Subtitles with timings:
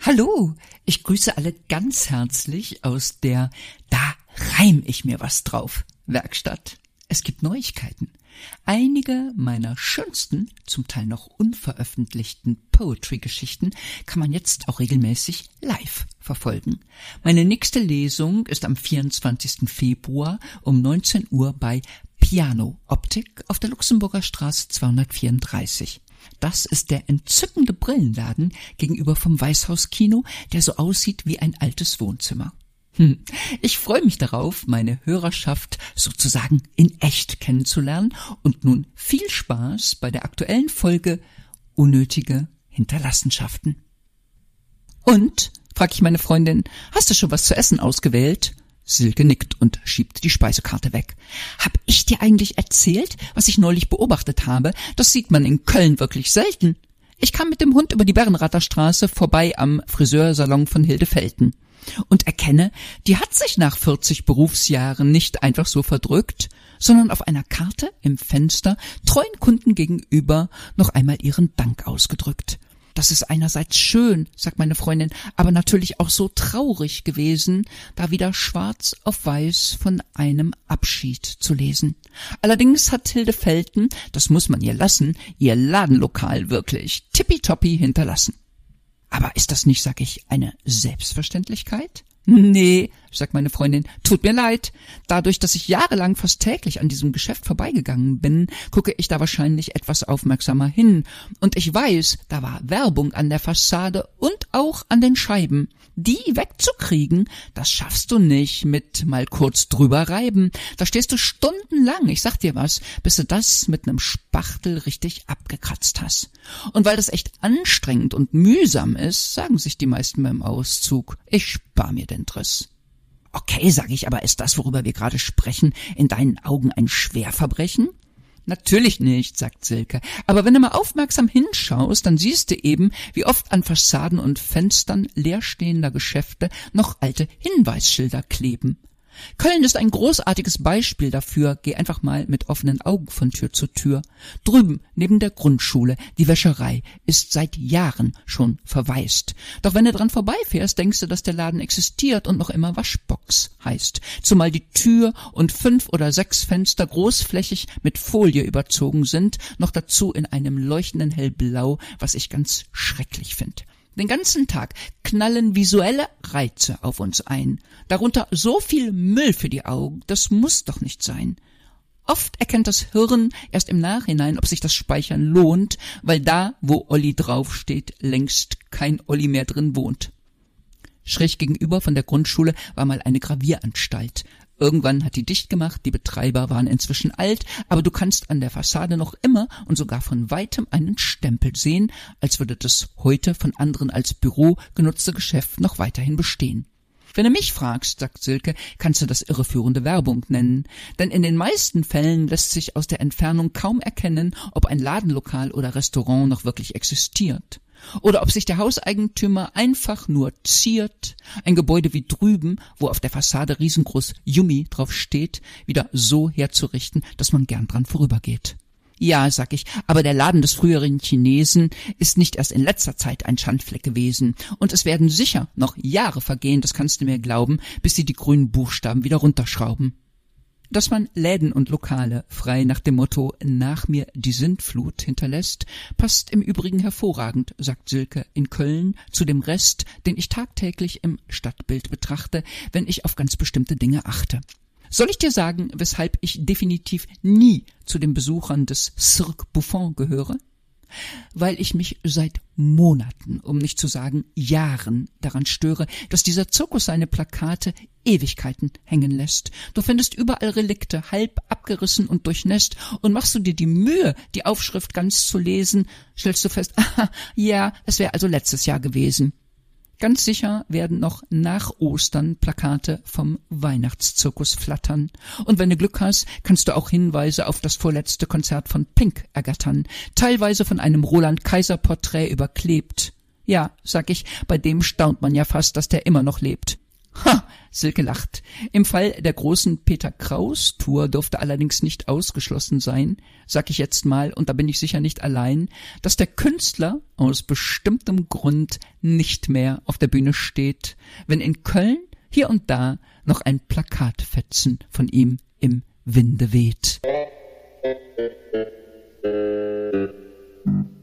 [0.00, 3.50] Hallo, ich grüße alle ganz herzlich aus der
[3.90, 4.14] Da
[4.58, 6.78] reim ich mir was drauf Werkstatt.
[7.08, 8.10] Es gibt Neuigkeiten.
[8.64, 13.70] Einige meiner schönsten, zum Teil noch unveröffentlichten Poetry-Geschichten
[14.06, 16.80] kann man jetzt auch regelmäßig live verfolgen.
[17.22, 19.68] Meine nächste Lesung ist am 24.
[19.68, 21.82] Februar um 19 Uhr bei
[22.30, 26.00] Piano Optik auf der Luxemburger Straße 234.
[26.38, 30.22] Das ist der entzückende Brillenladen gegenüber vom Weißhauskino,
[30.52, 32.52] der so aussieht wie ein altes Wohnzimmer.
[32.92, 33.24] Hm.
[33.62, 40.12] Ich freue mich darauf, meine Hörerschaft sozusagen in echt kennenzulernen und nun viel Spaß bei
[40.12, 41.18] der aktuellen Folge
[41.74, 43.82] Unnötige Hinterlassenschaften.
[45.02, 48.54] Und, frag ich meine Freundin, hast du schon was zu essen ausgewählt?
[48.84, 51.16] Silke nickt und schiebt die Speisekarte weg.
[51.58, 54.72] Hab ich dir eigentlich erzählt, was ich neulich beobachtet habe?
[54.96, 56.76] Das sieht man in Köln wirklich selten.
[57.18, 61.54] Ich kam mit dem Hund über die Bernratterstraße vorbei am Friseursalon von Hilde Felten
[62.08, 62.72] und erkenne,
[63.06, 68.16] die hat sich nach 40 Berufsjahren nicht einfach so verdrückt, sondern auf einer Karte im
[68.18, 72.58] Fenster treuen Kunden gegenüber noch einmal ihren Dank ausgedrückt.
[72.94, 77.64] Das ist einerseits schön, sagt meine Freundin, aber natürlich auch so traurig gewesen,
[77.96, 81.96] da wieder schwarz auf weiß von einem Abschied zu lesen.
[82.42, 88.34] Allerdings hat Hilde Felten, das muss man ihr lassen, ihr Ladenlokal wirklich tippitoppi hinterlassen.
[89.08, 92.04] Aber ist das nicht, sag ich, eine Selbstverständlichkeit?
[92.26, 94.72] Nee, sagt meine Freundin, tut mir leid.
[95.06, 99.74] Dadurch, dass ich jahrelang fast täglich an diesem Geschäft vorbeigegangen bin, gucke ich da wahrscheinlich
[99.74, 101.04] etwas aufmerksamer hin.
[101.40, 105.68] Und ich weiß, da war Werbung an der Fassade und auch an den Scheiben.
[105.96, 110.50] Die wegzukriegen, das schaffst du nicht mit mal kurz drüber reiben.
[110.78, 115.24] Da stehst du stundenlang, ich sag dir was, bis du das mit nem Spachtel richtig
[115.26, 116.30] abgekratzt hast.
[116.72, 121.46] Und weil das echt anstrengend und mühsam ist, sagen sich die meisten beim Auszug, ich
[121.46, 122.70] spar mir den Driss.
[123.32, 127.88] Okay, sag ich, aber ist das, worüber wir gerade sprechen, in deinen Augen ein Schwerverbrechen?
[128.46, 130.00] Natürlich nicht, sagt Silke.
[130.26, 134.40] Aber wenn du mal aufmerksam hinschaust, dann siehst du eben, wie oft an Fassaden und
[134.40, 138.78] Fenstern leerstehender Geschäfte noch alte Hinweisschilder kleben.
[139.38, 141.58] Köln ist ein großartiges Beispiel dafür.
[141.62, 144.02] Geh einfach mal mit offenen Augen von Tür zu Tür.
[144.44, 149.34] Drüben, neben der Grundschule, die Wäscherei, ist seit Jahren schon verwaist.
[149.62, 153.50] Doch wenn du dran vorbeifährst, denkst du, dass der Laden existiert und noch immer Waschbox
[153.64, 154.00] heißt.
[154.22, 160.12] Zumal die Tür und fünf oder sechs Fenster großflächig mit Folie überzogen sind, noch dazu
[160.12, 163.49] in einem leuchtenden hellblau, was ich ganz schrecklich finde.
[164.00, 164.72] Den ganzen Tag
[165.04, 170.64] knallen visuelle Reize auf uns ein, darunter so viel Müll für die Augen, das muss
[170.64, 171.36] doch nicht sein.
[172.06, 176.86] Oft erkennt das Hirn erst im Nachhinein, ob sich das Speichern lohnt, weil da, wo
[176.88, 180.12] Olli draufsteht, längst kein Olli mehr drin wohnt.
[181.04, 184.24] Schräg gegenüber von der Grundschule war mal eine Gravieranstalt.
[184.60, 188.50] Irgendwann hat die dicht gemacht, die Betreiber waren inzwischen alt, aber du kannst an der
[188.50, 191.90] Fassade noch immer und sogar von weitem einen Stempel sehen,
[192.20, 196.66] als würde das heute von anderen als Büro genutzte Geschäft noch weiterhin bestehen.
[197.14, 200.64] Wenn du mich fragst, sagt Silke, kannst du das irreführende Werbung nennen.
[200.98, 205.50] Denn in den meisten Fällen lässt sich aus der Entfernung kaum erkennen, ob ein Ladenlokal
[205.50, 207.60] oder Restaurant noch wirklich existiert
[208.02, 213.10] oder ob sich der Hauseigentümer einfach nur ziert, ein Gebäude wie drüben, wo auf der
[213.10, 218.56] Fassade riesengroß Yumi drauf steht, wieder so herzurichten, dass man gern dran vorübergeht.
[218.98, 223.24] Ja, sag ich, aber der Laden des früheren Chinesen ist nicht erst in letzter Zeit
[223.24, 227.60] ein Schandfleck gewesen, und es werden sicher noch Jahre vergehen, das kannst du mir glauben,
[227.80, 229.94] bis sie die grünen Buchstaben wieder runterschrauben
[230.70, 235.66] dass man Läden und Lokale frei nach dem Motto nach mir die Sintflut hinterlässt,
[235.96, 241.18] passt im Übrigen hervorragend, sagt Silke in Köln, zu dem Rest, den ich tagtäglich im
[241.28, 244.40] Stadtbild betrachte, wenn ich auf ganz bestimmte Dinge achte.
[244.90, 250.36] Soll ich dir sagen, weshalb ich definitiv nie zu den Besuchern des Cirque Buffon gehöre?
[251.34, 256.84] Weil ich mich seit Monaten, um nicht zu sagen Jahren daran störe, dass dieser Zirkus
[256.86, 257.72] seine Plakate
[258.04, 259.50] Ewigkeiten hängen lässt.
[259.74, 264.46] Du findest überall Relikte, halb abgerissen und durchnässt, und machst du dir die Mühe, die
[264.46, 269.32] Aufschrift ganz zu lesen, stellst du fest, aha, ja, es wäre also letztes Jahr gewesen.
[270.00, 275.10] Ganz sicher werden noch nach Ostern Plakate vom Weihnachtszirkus flattern.
[275.44, 279.24] Und wenn du Glück hast, kannst du auch Hinweise auf das vorletzte Konzert von Pink
[279.34, 283.12] ergattern, teilweise von einem Roland Kaiser Porträt überklebt.
[283.44, 286.78] Ja, sag ich, bei dem staunt man ja fast, dass der immer noch lebt.
[287.14, 288.42] Ha, Silke lacht.
[288.72, 293.16] Im Fall der großen Peter Kraus Tour dürfte allerdings nicht ausgeschlossen sein,
[293.46, 295.68] sag ich jetzt mal, und da bin ich sicher nicht allein,
[296.02, 300.96] dass der Künstler aus bestimmtem Grund nicht mehr auf der Bühne steht,
[301.26, 301.98] wenn in Köln
[302.30, 307.00] hier und da noch ein Plakatfetzen von ihm im Winde weht.
[310.64, 310.99] Hm.